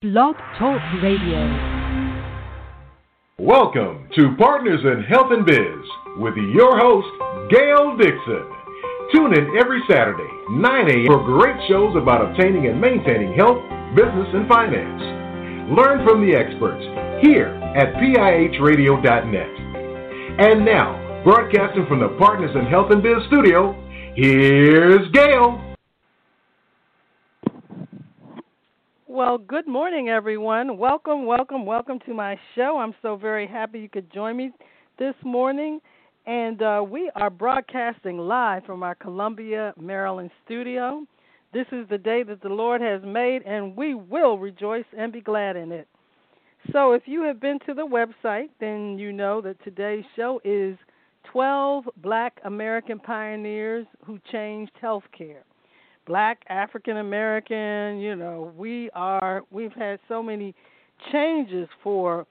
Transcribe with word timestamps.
Blog 0.00 0.36
Talk 0.60 0.80
Radio. 1.02 1.42
Welcome 3.36 4.08
to 4.14 4.36
Partners 4.38 4.78
in 4.84 5.02
Health 5.02 5.32
and 5.32 5.44
Biz 5.44 5.58
with 6.18 6.34
your 6.36 6.78
host, 6.78 7.08
Gail 7.50 7.96
Dixon. 7.96 8.46
Tune 9.12 9.34
in 9.34 9.58
every 9.58 9.82
Saturday, 9.90 10.30
9 10.50 10.90
a.m. 10.90 11.06
for 11.08 11.24
great 11.24 11.56
shows 11.66 11.96
about 11.96 12.30
obtaining 12.30 12.68
and 12.68 12.80
maintaining 12.80 13.34
health, 13.34 13.58
business, 13.96 14.28
and 14.34 14.46
finance. 14.46 15.02
Learn 15.76 16.06
from 16.06 16.24
the 16.24 16.32
experts 16.32 16.84
here 17.20 17.48
at 17.74 17.94
PIHradio.net. 17.94 19.50
And 20.38 20.64
now, 20.64 21.22
broadcasting 21.24 21.86
from 21.88 21.98
the 21.98 22.14
Partners 22.20 22.54
in 22.54 22.66
Health 22.66 22.92
and 22.92 23.02
Biz 23.02 23.26
studio, 23.26 23.74
here's 24.14 25.10
Gail. 25.10 25.67
Well, 29.18 29.36
good 29.36 29.66
morning, 29.66 30.08
everyone. 30.08 30.78
Welcome, 30.78 31.26
welcome, 31.26 31.66
welcome 31.66 31.98
to 32.06 32.14
my 32.14 32.38
show. 32.54 32.78
I'm 32.78 32.94
so 33.02 33.16
very 33.16 33.48
happy 33.48 33.80
you 33.80 33.88
could 33.88 34.12
join 34.12 34.36
me 34.36 34.52
this 34.96 35.16
morning. 35.24 35.80
And 36.24 36.62
uh, 36.62 36.84
we 36.88 37.10
are 37.16 37.28
broadcasting 37.28 38.16
live 38.16 38.62
from 38.64 38.84
our 38.84 38.94
Columbia, 38.94 39.74
Maryland 39.76 40.30
studio. 40.44 41.04
This 41.52 41.66
is 41.72 41.88
the 41.88 41.98
day 41.98 42.22
that 42.22 42.42
the 42.42 42.48
Lord 42.48 42.80
has 42.80 43.02
made, 43.04 43.42
and 43.42 43.76
we 43.76 43.96
will 43.96 44.38
rejoice 44.38 44.84
and 44.96 45.12
be 45.12 45.20
glad 45.20 45.56
in 45.56 45.72
it. 45.72 45.88
So, 46.70 46.92
if 46.92 47.02
you 47.06 47.24
have 47.24 47.40
been 47.40 47.58
to 47.66 47.74
the 47.74 47.88
website, 47.88 48.50
then 48.60 49.00
you 49.00 49.10
know 49.12 49.40
that 49.40 49.56
today's 49.64 50.04
show 50.14 50.40
is 50.44 50.78
12 51.32 51.88
Black 51.96 52.38
American 52.44 53.00
Pioneers 53.00 53.88
Who 54.06 54.20
Changed 54.30 54.74
Healthcare 54.80 55.42
black 56.08 56.42
African 56.48 56.96
American, 56.96 58.00
you 58.00 58.16
know, 58.16 58.52
we 58.56 58.90
are 58.94 59.42
we've 59.52 59.72
had 59.72 60.00
so 60.08 60.22
many 60.22 60.54
changes 61.12 61.68
for 61.84 62.26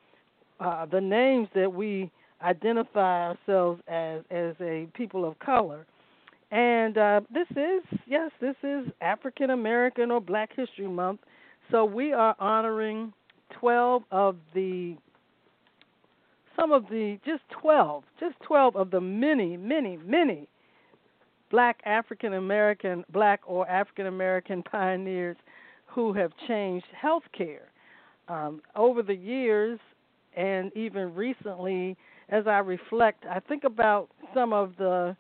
uh, 0.60 0.86
the 0.88 1.00
names 1.00 1.48
that 1.56 1.72
we 1.72 2.12
identify 2.42 3.30
ourselves 3.30 3.80
as 3.88 4.24
as 4.32 4.56
a 4.60 4.88
people 4.94 5.24
of 5.24 5.38
color. 5.40 5.86
And 6.52 6.98
uh, 6.98 7.22
this 7.32 7.48
is 7.52 8.00
yes, 8.08 8.32
this 8.42 8.56
is 8.64 8.88
African 9.00 9.52
American 9.52 10.12
or 10.12 10.20
Black 10.20 10.50
History 10.56 10.88
Month. 10.88 11.22
So 11.72 11.86
we 11.86 12.14
are 12.14 12.36
honoring 12.40 13.14
12 13.60 14.04
of 14.12 14.38
the 14.56 14.98
some 16.60 16.72
of 16.72 16.86
the 16.90 17.20
just 17.24 17.44
12, 17.62 18.04
just 18.20 18.36
12 18.42 18.76
of 18.76 18.90
the 18.90 19.00
many, 19.00 19.56
many, 19.56 19.98
many 19.98 20.48
black 21.50 21.80
African 21.86 22.34
American, 22.34 23.04
black 23.12 23.42
or 23.46 23.68
African 23.70 24.08
American 24.08 24.64
pioneers 24.64 25.38
who 25.86 26.14
have 26.14 26.32
changed 26.48 26.88
healthcare. 27.02 27.68
Um, 28.28 28.62
over 28.76 29.02
the 29.02 29.16
years, 29.16 29.80
and 30.36 30.76
even 30.76 31.16
recently, 31.16 31.96
as 32.30 32.46
I 32.46 32.60
reflect, 32.60 33.26
I 33.26 33.40
think 33.40 33.64
about 33.64 34.10
some 34.34 34.52
of 34.52 34.74
the 34.78 35.16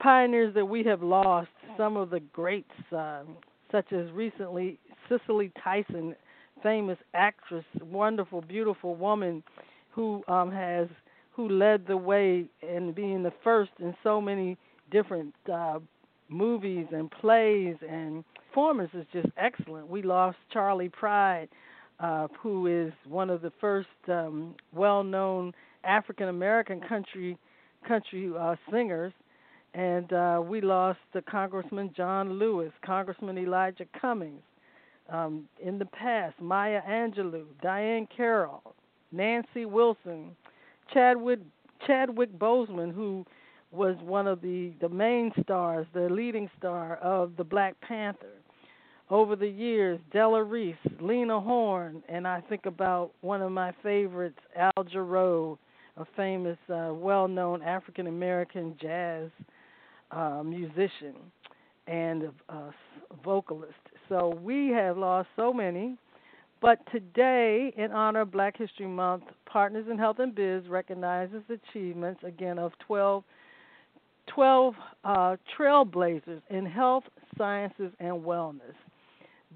pioneers 0.00 0.54
that 0.54 0.64
we 0.64 0.84
have 0.84 1.02
lost, 1.02 1.48
some 1.76 1.96
of 1.96 2.10
the 2.10 2.20
greats, 2.20 2.70
um, 2.92 3.36
such 3.72 3.92
as 3.92 4.10
recently 4.12 4.78
Cicely 5.08 5.52
Tyson, 5.62 6.14
famous 6.62 6.98
actress, 7.12 7.64
wonderful, 7.82 8.40
beautiful 8.40 8.94
woman 8.94 9.42
who 9.90 10.22
um, 10.28 10.50
has 10.50 10.88
who 11.32 11.48
led 11.48 11.86
the 11.86 11.96
way 11.96 12.44
in 12.62 12.92
being 12.92 13.24
the 13.24 13.32
first 13.42 13.72
in 13.80 13.94
so 14.04 14.20
many 14.20 14.56
different 14.94 15.34
uh, 15.52 15.80
movies 16.28 16.86
and 16.92 17.10
plays 17.10 17.74
and 17.90 18.24
performance 18.48 18.90
is 18.94 19.04
just 19.12 19.26
excellent. 19.36 19.88
We 19.88 20.02
lost 20.02 20.36
Charley 20.52 20.88
Pride, 20.88 21.48
uh, 21.98 22.28
who 22.40 22.68
is 22.68 22.92
one 23.08 23.28
of 23.28 23.42
the 23.42 23.50
first 23.60 23.88
um, 24.06 24.54
well-known 24.72 25.52
African 25.82 26.28
American 26.28 26.80
country 26.80 27.36
country 27.86 28.30
uh, 28.38 28.54
singers, 28.70 29.12
and 29.74 30.10
uh, 30.12 30.40
we 30.42 30.60
lost 30.60 31.00
uh, 31.14 31.20
Congressman 31.28 31.90
John 31.94 32.38
Lewis, 32.38 32.72
Congressman 32.86 33.36
Elijah 33.36 33.86
Cummings. 34.00 34.42
Um, 35.10 35.48
in 35.62 35.78
the 35.78 35.84
past, 35.84 36.34
Maya 36.40 36.80
Angelou, 36.88 37.44
Diahann 37.62 38.06
Carroll, 38.16 38.62
Nancy 39.12 39.66
Wilson, 39.66 40.30
Chadwick 40.94 41.40
Chadwick 41.86 42.32
Boseman, 42.38 42.94
who 42.94 43.26
was 43.74 43.96
one 44.02 44.26
of 44.26 44.40
the 44.40 44.72
the 44.80 44.88
main 44.88 45.32
stars, 45.42 45.86
the 45.94 46.08
leading 46.08 46.48
star 46.58 46.96
of 46.96 47.36
the 47.36 47.44
Black 47.44 47.74
Panther. 47.80 48.32
Over 49.10 49.36
the 49.36 49.48
years, 49.48 50.00
Della 50.12 50.42
Reese, 50.42 50.76
Lena 50.98 51.38
Horne, 51.38 52.02
and 52.08 52.26
I 52.26 52.40
think 52.40 52.64
about 52.64 53.10
one 53.20 53.42
of 53.42 53.52
my 53.52 53.72
favorites, 53.82 54.38
Al 54.56 54.84
Jarreau, 54.84 55.58
a 55.98 56.06
famous, 56.16 56.56
uh, 56.70 56.90
well-known 56.92 57.62
African 57.62 58.06
American 58.06 58.74
jazz 58.80 59.28
uh, 60.10 60.42
musician 60.42 61.16
and 61.86 62.30
uh, 62.48 62.70
vocalist. 63.22 63.74
So 64.08 64.38
we 64.42 64.68
have 64.68 64.96
lost 64.96 65.28
so 65.36 65.52
many. 65.52 65.96
But 66.62 66.78
today, 66.90 67.74
in 67.76 67.92
honor 67.92 68.22
of 68.22 68.30
Black 68.30 68.56
History 68.56 68.86
Month, 68.86 69.24
Partners 69.44 69.84
in 69.90 69.98
Health 69.98 70.18
and 70.18 70.34
Biz 70.34 70.66
recognizes 70.66 71.42
achievements 71.50 72.22
again 72.24 72.58
of 72.58 72.72
12 72.86 73.22
12 74.34 74.74
uh, 75.04 75.36
trailblazers 75.56 76.42
in 76.50 76.66
health, 76.66 77.04
sciences, 77.38 77.92
and 78.00 78.22
wellness. 78.22 78.74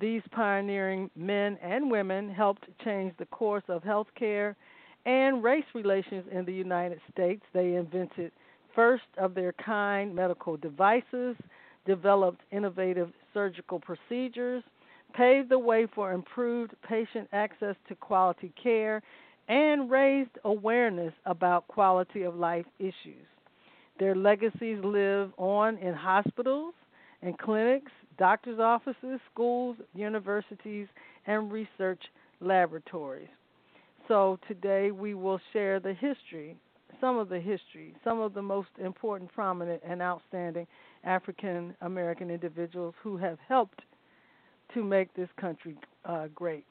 These 0.01 0.23
pioneering 0.31 1.11
men 1.17 1.59
and 1.63 1.91
women 1.91 2.31
helped 2.31 2.65
change 2.85 3.13
the 3.19 3.27
course 3.27 3.65
of 3.69 3.83
healthcare 3.83 4.55
and 5.05 5.43
race 5.43 5.65
relations 5.75 6.25
in 6.31 6.45
the 6.45 6.53
United 6.53 7.01
States. 7.11 7.43
They 7.53 7.75
invented 7.75 8.31
first 8.75 9.05
of 9.17 9.35
their 9.35 9.53
kind 9.55 10.15
medical 10.15 10.57
devices, 10.57 11.37
developed 11.85 12.43
innovative 12.53 13.11
surgical 13.35 13.81
procedures, 13.81 14.63
paved 15.15 15.49
the 15.49 15.59
way 15.59 15.89
for 15.93 16.13
improved 16.13 16.75
patient 16.89 17.29
access 17.33 17.75
to 17.89 17.97
quality 17.97 18.53
care, 18.63 19.03
and 19.49 19.91
raised 19.91 20.39
awareness 20.45 21.15
about 21.25 21.67
quality 21.67 22.23
of 22.23 22.37
life 22.37 22.67
issues. 22.79 23.27
Their 23.99 24.15
legacies 24.15 24.79
live 24.85 25.33
on 25.37 25.77
in 25.79 25.95
hospitals 25.95 26.75
and 27.23 27.37
clinics, 27.39 27.91
doctors' 28.17 28.61
offices, 28.61 29.21
schools, 29.33 29.77
universities, 29.95 30.87
and 31.27 31.51
research 31.51 32.01
laboratories. 32.41 33.29
So 34.07 34.39
today 34.47 34.91
we 34.91 35.15
will 35.15 35.41
share 35.53 35.81
the 35.81 35.93
history, 35.95 36.57
some 37.01 37.19
of 37.19 37.29
the 37.29 37.41
history, 37.41 37.95
some 38.05 38.21
of 38.21 38.35
the 38.35 38.43
most 38.43 38.69
important, 38.83 39.33
prominent, 39.33 39.83
and 39.87 40.01
outstanding 40.01 40.67
African 41.05 41.75
American 41.81 42.31
individuals 42.31 42.95
who 43.03 43.17
have 43.17 43.39
helped 43.49 43.83
to 44.75 44.85
make 44.85 45.13
this 45.15 45.29
country 45.41 45.77
uh, 46.05 46.29
great. 46.35 46.65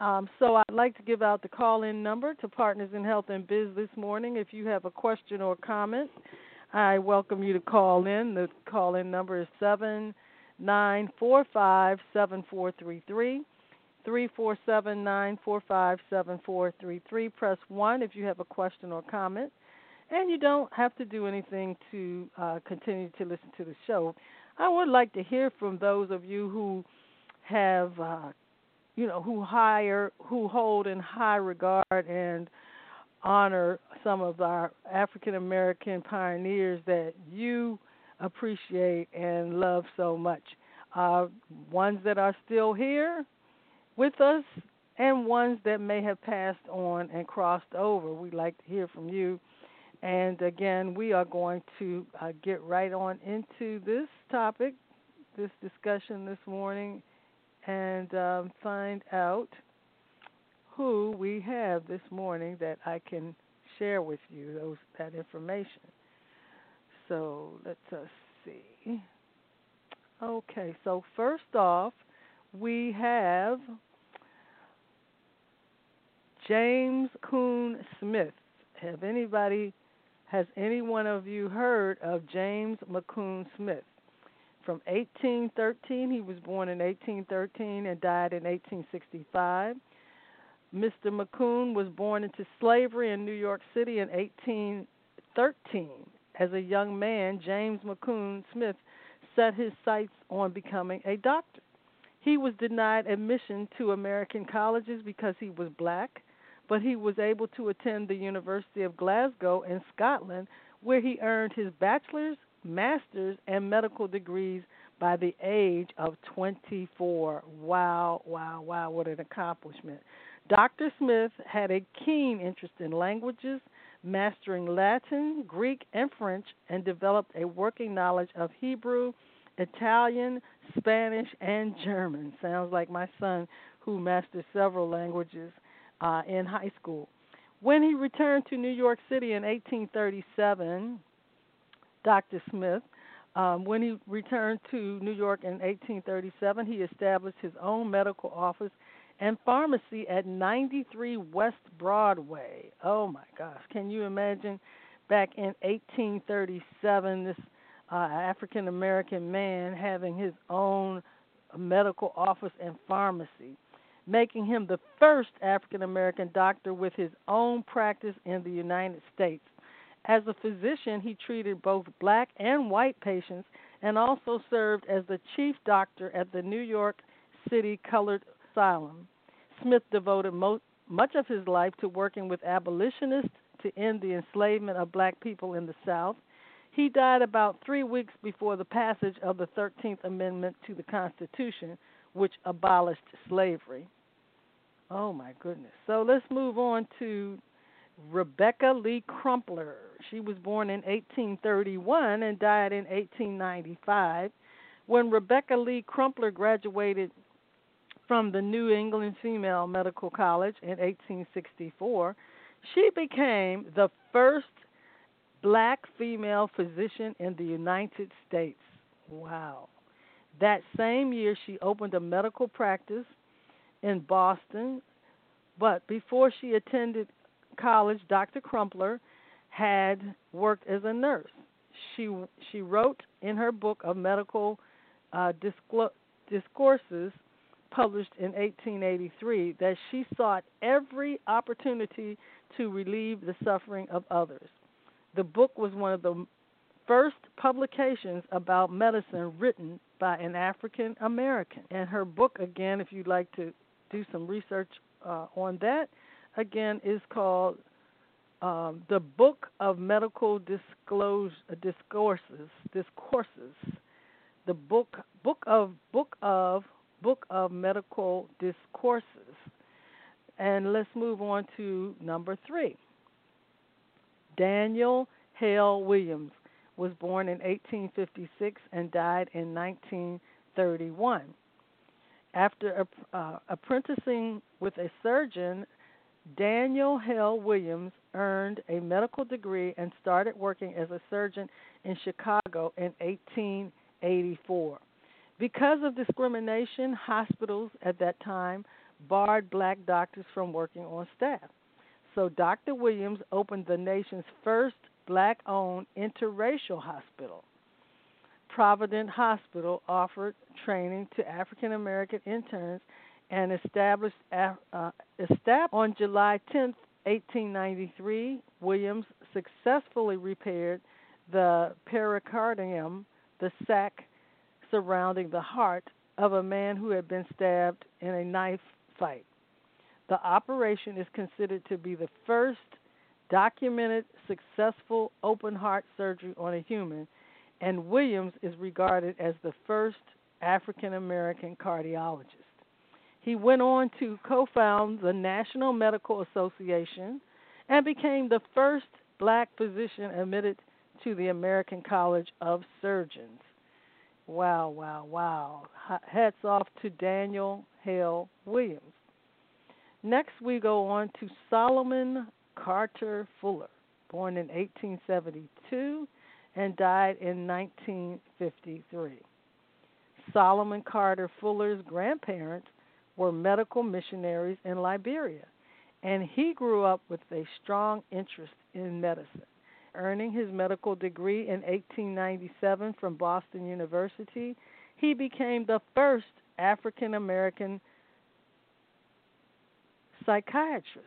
Um, 0.00 0.28
so 0.38 0.56
I'd 0.56 0.74
like 0.74 0.96
to 0.96 1.02
give 1.02 1.22
out 1.22 1.40
the 1.40 1.48
call-in 1.48 2.02
number 2.02 2.34
to 2.34 2.48
Partners 2.48 2.90
in 2.94 3.04
Health 3.04 3.26
and 3.28 3.46
Biz 3.46 3.68
this 3.76 3.88
morning. 3.96 4.36
If 4.36 4.48
you 4.52 4.66
have 4.66 4.84
a 4.84 4.90
question 4.90 5.40
or 5.40 5.54
comment, 5.56 6.10
I 6.74 6.98
welcome 6.98 7.44
you 7.44 7.52
to 7.52 7.60
call 7.60 8.04
in. 8.08 8.34
The 8.34 8.48
call-in 8.68 9.08
number 9.08 9.40
is 9.40 9.46
seven 9.60 10.12
nine 10.58 11.08
four 11.20 11.46
five 11.52 12.00
seven 12.12 12.44
four 12.50 12.72
three 12.72 13.00
three. 13.06 13.42
Three 14.04 14.28
four 14.34 14.58
seven 14.66 15.04
nine 15.04 15.38
four 15.44 15.62
five 15.68 16.00
seven 16.10 16.40
four 16.44 16.74
three 16.80 17.00
three. 17.08 17.28
Press 17.28 17.58
one 17.68 18.02
if 18.02 18.16
you 18.16 18.24
have 18.24 18.40
a 18.40 18.44
question 18.44 18.90
or 18.90 19.02
comment, 19.02 19.52
and 20.10 20.28
you 20.28 20.36
don't 20.36 20.70
have 20.72 20.96
to 20.96 21.04
do 21.04 21.28
anything 21.28 21.76
to 21.92 22.28
uh, 22.36 22.58
continue 22.66 23.08
to 23.18 23.24
listen 23.24 23.52
to 23.56 23.64
the 23.64 23.76
show. 23.86 24.12
I 24.58 24.68
would 24.68 24.88
like 24.88 25.12
to 25.12 25.22
hear 25.22 25.52
from 25.60 25.78
those 25.78 26.10
of 26.10 26.24
you 26.24 26.48
who 26.50 26.84
have 27.42 27.92
uh, 28.00 28.32
you 28.96 29.06
know 29.06 29.22
who 29.22 29.44
hire 29.44 30.10
who 30.18 30.48
hold 30.48 30.88
in 30.88 30.98
high 30.98 31.36
regard 31.36 31.84
and 31.92 32.50
honor 33.24 33.80
some 34.04 34.20
of 34.20 34.40
our 34.40 34.72
African 34.90 35.34
American 35.34 36.02
pioneers 36.02 36.80
that 36.86 37.14
you 37.32 37.78
appreciate 38.20 39.08
and 39.12 39.58
love 39.58 39.84
so 39.96 40.16
much. 40.16 40.42
Uh, 40.94 41.26
ones 41.70 41.98
that 42.04 42.18
are 42.18 42.36
still 42.44 42.72
here 42.72 43.24
with 43.96 44.20
us 44.20 44.44
and 44.98 45.26
ones 45.26 45.58
that 45.64 45.80
may 45.80 46.02
have 46.02 46.20
passed 46.22 46.68
on 46.70 47.10
and 47.12 47.26
crossed 47.26 47.74
over. 47.76 48.14
We'd 48.14 48.34
like 48.34 48.56
to 48.58 48.64
hear 48.70 48.86
from 48.88 49.08
you. 49.08 49.40
And 50.02 50.40
again, 50.42 50.94
we 50.94 51.12
are 51.12 51.24
going 51.24 51.62
to 51.78 52.06
uh, 52.20 52.32
get 52.42 52.62
right 52.62 52.92
on 52.92 53.18
into 53.26 53.80
this 53.84 54.06
topic, 54.30 54.74
this 55.36 55.50
discussion 55.62 56.26
this 56.26 56.38
morning, 56.46 57.02
and 57.66 58.14
um, 58.14 58.52
find 58.62 59.02
out 59.12 59.48
who 60.76 61.14
we 61.16 61.40
have 61.40 61.86
this 61.86 62.00
morning 62.10 62.56
that 62.60 62.78
I 62.84 63.00
can 63.08 63.34
share 63.78 64.02
with 64.02 64.20
you 64.30 64.54
those 64.54 64.76
that 64.98 65.14
information. 65.14 65.82
So 67.08 67.52
let 67.64 67.76
us 67.92 68.08
see. 68.44 69.02
Okay, 70.22 70.74
so 70.84 71.04
first 71.16 71.54
off, 71.54 71.92
we 72.58 72.94
have 72.98 73.58
James 76.48 77.10
Coon 77.22 77.78
Smith. 78.00 78.32
Have 78.74 79.02
anybody, 79.02 79.72
has 80.26 80.46
any 80.56 80.82
one 80.82 81.06
of 81.06 81.26
you 81.26 81.48
heard 81.48 81.98
of 82.02 82.22
James 82.32 82.78
McCune 82.90 83.46
Smith? 83.56 83.84
From 84.64 84.80
1813, 84.86 86.10
he 86.10 86.20
was 86.20 86.38
born 86.40 86.68
in 86.68 86.78
1813 86.78 87.86
and 87.86 88.00
died 88.00 88.32
in 88.32 88.44
1865. 88.44 89.76
Mr. 90.74 91.06
McCune 91.06 91.72
was 91.72 91.88
born 91.88 92.24
into 92.24 92.44
slavery 92.58 93.12
in 93.12 93.24
New 93.24 93.32
York 93.32 93.60
City 93.72 94.00
in 94.00 94.08
1813. 94.08 95.88
As 96.40 96.52
a 96.52 96.60
young 96.60 96.98
man, 96.98 97.40
James 97.44 97.80
McCune 97.84 98.42
Smith 98.52 98.74
set 99.36 99.54
his 99.54 99.72
sights 99.84 100.12
on 100.30 100.50
becoming 100.50 101.00
a 101.04 101.16
doctor. 101.16 101.60
He 102.20 102.36
was 102.36 102.54
denied 102.58 103.06
admission 103.06 103.68
to 103.78 103.92
American 103.92 104.44
colleges 104.44 105.00
because 105.04 105.34
he 105.38 105.50
was 105.50 105.68
black, 105.78 106.22
but 106.68 106.82
he 106.82 106.96
was 106.96 107.18
able 107.18 107.46
to 107.48 107.68
attend 107.68 108.08
the 108.08 108.14
University 108.14 108.82
of 108.82 108.96
Glasgow 108.96 109.62
in 109.62 109.80
Scotland, 109.94 110.48
where 110.82 111.00
he 111.00 111.18
earned 111.22 111.52
his 111.54 111.70
bachelor's, 111.78 112.36
master's, 112.64 113.38
and 113.46 113.70
medical 113.70 114.08
degrees 114.08 114.62
by 114.98 115.16
the 115.16 115.34
age 115.42 115.90
of 115.98 116.16
24. 116.34 117.42
Wow, 117.60 118.22
wow, 118.24 118.62
wow, 118.62 118.90
what 118.90 119.06
an 119.06 119.20
accomplishment. 119.20 120.00
Dr. 120.48 120.92
Smith 120.98 121.32
had 121.46 121.70
a 121.70 121.84
keen 122.04 122.38
interest 122.38 122.74
in 122.78 122.90
languages, 122.90 123.60
mastering 124.02 124.66
Latin, 124.66 125.44
Greek, 125.46 125.84
and 125.94 126.10
French, 126.18 126.44
and 126.68 126.84
developed 126.84 127.32
a 127.34 127.46
working 127.46 127.94
knowledge 127.94 128.28
of 128.36 128.50
Hebrew, 128.60 129.12
Italian, 129.56 130.42
Spanish, 130.76 131.28
and 131.40 131.74
German. 131.82 132.34
Sounds 132.42 132.72
like 132.72 132.90
my 132.90 133.08
son, 133.18 133.48
who 133.80 133.98
mastered 133.98 134.44
several 134.52 134.88
languages 134.88 135.50
uh, 136.02 136.22
in 136.28 136.44
high 136.44 136.72
school. 136.78 137.08
When 137.60 137.82
he 137.82 137.94
returned 137.94 138.44
to 138.50 138.58
New 138.58 138.68
York 138.68 138.98
City 139.08 139.32
in 139.32 139.42
1837, 139.42 141.00
Dr. 142.04 142.42
Smith, 142.50 142.82
um, 143.34 143.64
when 143.64 143.80
he 143.80 143.96
returned 144.06 144.60
to 144.70 145.00
New 145.00 145.12
York 145.12 145.40
in 145.42 145.52
1837, 145.52 146.66
he 146.66 146.74
established 146.74 147.38
his 147.40 147.52
own 147.60 147.90
medical 147.90 148.30
office 148.30 148.70
and 149.20 149.36
pharmacy 149.44 150.06
at 150.08 150.26
93 150.26 151.16
West 151.16 151.56
Broadway. 151.78 152.70
Oh 152.82 153.06
my 153.06 153.24
gosh, 153.38 153.60
can 153.72 153.90
you 153.90 154.02
imagine 154.02 154.58
back 155.08 155.30
in 155.36 155.54
1837 155.62 157.24
this 157.24 157.36
uh, 157.92 157.94
African 157.94 158.68
American 158.68 159.30
man 159.30 159.74
having 159.74 160.16
his 160.16 160.32
own 160.50 161.02
medical 161.56 162.12
office 162.16 162.52
and 162.62 162.74
pharmacy, 162.88 163.56
making 164.06 164.46
him 164.46 164.66
the 164.66 164.78
first 164.98 165.30
African 165.42 165.82
American 165.82 166.30
doctor 166.34 166.74
with 166.74 166.92
his 166.94 167.10
own 167.28 167.62
practice 167.62 168.14
in 168.24 168.42
the 168.42 168.50
United 168.50 169.02
States. 169.14 169.44
As 170.06 170.22
a 170.26 170.34
physician, 170.34 171.00
he 171.00 171.16
treated 171.26 171.62
both 171.62 171.86
black 172.00 172.28
and 172.38 172.70
white 172.70 172.98
patients 173.00 173.48
and 173.80 173.96
also 173.96 174.40
served 174.50 174.84
as 174.88 175.04
the 175.06 175.20
chief 175.36 175.56
doctor 175.64 176.10
at 176.14 176.30
the 176.32 176.42
New 176.42 176.60
York 176.60 177.00
City 177.48 177.80
Colored 177.88 178.22
Asylum. 178.54 179.08
Smith 179.62 179.82
devoted 179.90 180.32
much 180.32 181.14
of 181.14 181.26
his 181.26 181.46
life 181.46 181.72
to 181.80 181.88
working 181.88 182.28
with 182.28 182.42
abolitionists 182.44 183.30
to 183.62 183.76
end 183.78 184.00
the 184.00 184.14
enslavement 184.14 184.78
of 184.78 184.92
black 184.92 185.18
people 185.20 185.54
in 185.54 185.66
the 185.66 185.74
South. 185.86 186.16
He 186.72 186.88
died 186.88 187.22
about 187.22 187.58
three 187.64 187.84
weeks 187.84 188.12
before 188.22 188.56
the 188.56 188.64
passage 188.64 189.16
of 189.22 189.36
the 189.38 189.46
13th 189.56 190.02
Amendment 190.04 190.56
to 190.66 190.74
the 190.74 190.82
Constitution, 190.82 191.78
which 192.12 192.32
abolished 192.44 193.00
slavery. 193.28 193.86
Oh, 194.90 195.12
my 195.12 195.32
goodness. 195.40 195.72
So 195.86 196.04
let's 196.06 196.24
move 196.30 196.58
on 196.58 196.86
to 196.98 197.38
Rebecca 198.10 198.72
Lee 198.76 199.02
Crumpler. 199.06 199.76
She 200.10 200.20
was 200.20 200.36
born 200.38 200.68
in 200.68 200.80
1831 200.82 202.24
and 202.24 202.38
died 202.38 202.72
in 202.72 202.84
1895. 202.84 204.30
When 204.86 205.10
Rebecca 205.10 205.56
Lee 205.56 205.82
Crumpler 205.86 206.30
graduated 206.30 207.10
from 208.06 208.32
the 208.32 208.42
New 208.42 208.70
England 208.70 209.16
Female 209.22 209.66
Medical 209.66 210.10
College 210.10 210.56
in 210.62 210.70
1864, 210.70 212.16
she 212.74 212.90
became 212.94 213.66
the 213.74 213.90
first 214.12 214.46
black 215.42 215.80
female 215.98 216.50
physician 216.56 217.14
in 217.18 217.34
the 217.36 217.44
United 217.44 218.10
States. 218.26 218.58
Wow. 219.08 219.68
That 220.40 220.62
same 220.76 221.12
year, 221.12 221.36
she 221.46 221.58
opened 221.60 221.94
a 221.94 222.00
medical 222.00 222.48
practice 222.48 223.04
in 223.82 224.00
Boston, 224.00 224.82
but 225.58 225.86
before 225.86 226.32
she 226.40 226.54
attended 226.54 227.08
college, 227.56 228.00
Dr. 228.08 228.40
Crumpler 228.40 229.00
had 229.50 230.00
worked 230.32 230.66
as 230.66 230.82
a 230.84 230.92
nurse. 230.92 231.30
She 231.94 232.08
she 232.50 232.60
wrote 232.62 233.02
in 233.22 233.36
her 233.36 233.52
book 233.52 233.80
of 233.84 233.96
medical 233.96 234.58
uh, 235.12 235.32
discourses 236.28 237.12
published 237.74 238.12
in 238.18 238.32
1883 238.32 239.56
that 239.58 239.76
she 239.90 240.06
sought 240.16 240.44
every 240.62 241.20
opportunity 241.26 242.16
to 242.56 242.70
relieve 242.70 243.20
the 243.20 243.34
suffering 243.44 243.88
of 243.90 244.04
others. 244.10 244.48
The 245.16 245.24
book 245.24 245.58
was 245.58 245.72
one 245.74 245.92
of 245.92 246.02
the 246.02 246.26
first 246.86 247.16
publications 247.36 248.22
about 248.30 248.72
medicine 248.72 249.32
written 249.38 249.80
by 249.98 250.16
an 250.16 250.36
African 250.36 250.94
American. 251.00 251.62
And 251.70 251.88
her 251.88 252.04
book, 252.04 252.38
again, 252.40 252.80
if 252.80 252.88
you'd 252.90 253.06
like 253.06 253.30
to 253.36 253.52
do 253.90 254.04
some 254.12 254.26
research 254.26 254.68
uh, 255.04 255.26
on 255.34 255.58
that, 255.60 255.88
again, 256.36 256.80
is 256.84 257.00
called 257.10 257.58
um, 258.42 258.82
The 258.88 259.00
Book 259.00 259.48
of 259.60 259.78
Medical 259.78 260.36
uh, 260.36 261.54
Discourses. 261.62 262.50
Discourses. 262.72 263.54
The 264.46 264.54
book, 264.54 264.98
book 265.22 265.42
of, 265.46 265.72
book 265.92 266.16
of 266.20 266.64
Book 267.04 267.26
of 267.28 267.52
Medical 267.52 268.26
Discourses. 268.40 269.04
And 270.38 270.72
let's 270.72 270.88
move 270.94 271.20
on 271.20 271.46
to 271.58 271.94
number 272.00 272.38
three. 272.46 272.76
Daniel 274.38 275.06
Hale 275.34 275.84
Williams 275.84 276.32
was 276.78 276.92
born 276.98 277.28
in 277.28 277.38
1856 277.38 278.60
and 278.72 278.90
died 278.90 279.28
in 279.34 279.54
1931. 279.54 281.22
After 282.32 282.86
uh, 283.12 283.36
apprenticing 283.50 284.40
with 284.58 284.76
a 284.78 284.90
surgeon, 285.02 285.66
Daniel 286.38 286.98
Hale 286.98 287.38
Williams 287.38 287.92
earned 288.14 288.60
a 288.70 288.80
medical 288.80 289.26
degree 289.26 289.74
and 289.76 289.92
started 290.00 290.34
working 290.36 290.74
as 290.74 290.90
a 290.90 291.00
surgeon 291.10 291.50
in 291.84 291.96
Chicago 292.02 292.72
in 292.78 292.94
1884. 292.98 294.78
Because 295.38 295.78
of 295.82 295.96
discrimination, 295.96 296.92
hospitals 296.92 297.70
at 297.82 297.98
that 297.98 298.18
time 298.20 298.64
barred 299.08 299.50
black 299.50 299.78
doctors 299.86 300.24
from 300.32 300.52
working 300.52 300.84
on 300.84 301.06
staff. 301.16 301.50
So 302.14 302.28
Dr. 302.28 302.74
Williams 302.74 303.18
opened 303.32 303.66
the 303.66 303.76
nation's 303.76 304.24
first 304.44 304.76
black 305.06 305.40
owned 305.46 305.86
interracial 305.96 306.80
hospital. 306.80 307.44
Provident 308.48 309.10
Hospital 309.10 309.82
offered 309.88 310.36
training 310.64 311.08
to 311.16 311.28
African 311.28 311.72
American 311.72 312.20
interns 312.24 312.80
and 313.30 313.52
established, 313.52 314.14
uh, 314.32 314.90
established 315.18 315.72
on 315.72 315.94
July 315.98 316.38
10, 316.52 316.72
1893. 317.04 318.40
Williams 318.60 319.04
successfully 319.32 320.16
repaired 320.16 320.80
the 321.32 321.74
pericardium, 321.90 323.04
the 323.40 323.50
sac 323.66 324.04
surrounding 324.74 325.30
the 325.30 325.40
heart 325.40 325.84
of 326.18 326.32
a 326.32 326.42
man 326.42 326.76
who 326.76 326.90
had 326.90 327.06
been 327.06 327.24
stabbed 327.32 327.84
in 328.00 328.08
a 328.08 328.24
knife 328.24 328.58
fight. 328.98 329.24
The 330.08 330.20
operation 330.26 330.98
is 330.98 331.06
considered 331.14 331.62
to 331.68 331.78
be 331.78 331.94
the 331.94 332.08
first 332.26 332.58
documented 333.30 334.04
successful 334.26 335.12
open 335.22 335.54
heart 335.54 335.84
surgery 335.96 336.34
on 336.36 336.54
a 336.54 336.64
human, 336.66 337.06
and 337.60 337.86
Williams 337.86 338.32
is 338.42 338.52
regarded 338.58 339.14
as 339.20 339.34
the 339.44 339.52
first 339.64 339.96
African 340.42 340.94
American 340.94 341.54
cardiologist. 341.54 342.26
He 343.20 343.36
went 343.36 343.62
on 343.62 343.92
to 344.00 344.18
co 344.26 344.48
found 344.52 344.98
the 345.00 345.12
National 345.12 345.72
Medical 345.72 346.22
Association 346.22 347.20
and 347.68 347.84
became 347.84 348.28
the 348.28 348.40
first 348.56 348.86
black 349.20 349.50
physician 349.56 350.10
admitted 350.10 350.58
to 351.04 351.14
the 351.14 351.28
American 351.28 351.80
College 351.80 352.28
of 352.40 352.62
Surgeons. 352.82 353.40
Wow, 354.26 354.70
wow, 354.70 355.04
wow. 355.08 355.66
Hats 356.06 356.36
off 356.44 356.66
to 356.82 356.90
Daniel 356.90 357.64
Hale 357.82 358.28
Williams. 358.46 358.80
Next, 360.02 360.32
we 360.42 360.60
go 360.60 360.86
on 360.86 361.10
to 361.20 361.28
Solomon 361.50 362.26
Carter 362.56 363.26
Fuller, 363.40 363.68
born 364.10 364.36
in 364.36 364.48
1872 364.48 366.08
and 366.56 366.76
died 366.76 367.16
in 367.20 367.46
1953. 367.46 369.12
Solomon 370.32 370.82
Carter 370.82 371.30
Fuller's 371.40 371.82
grandparents 371.86 372.68
were 373.16 373.32
medical 373.32 373.82
missionaries 373.82 374.58
in 374.64 374.78
Liberia, 374.78 375.46
and 376.02 376.22
he 376.22 376.54
grew 376.54 376.84
up 376.84 377.00
with 377.08 377.20
a 377.32 377.44
strong 377.62 378.02
interest 378.10 378.54
in 378.74 379.00
medicine. 379.00 379.42
Earning 379.94 380.32
his 380.32 380.50
medical 380.50 380.94
degree 380.94 381.42
in 381.42 381.60
1897 381.62 382.94
from 382.98 383.14
Boston 383.14 383.66
University, 383.66 384.56
he 384.96 385.14
became 385.14 385.64
the 385.64 385.80
first 385.94 386.26
African 386.58 387.14
American 387.14 387.80
psychiatrist. 390.26 391.06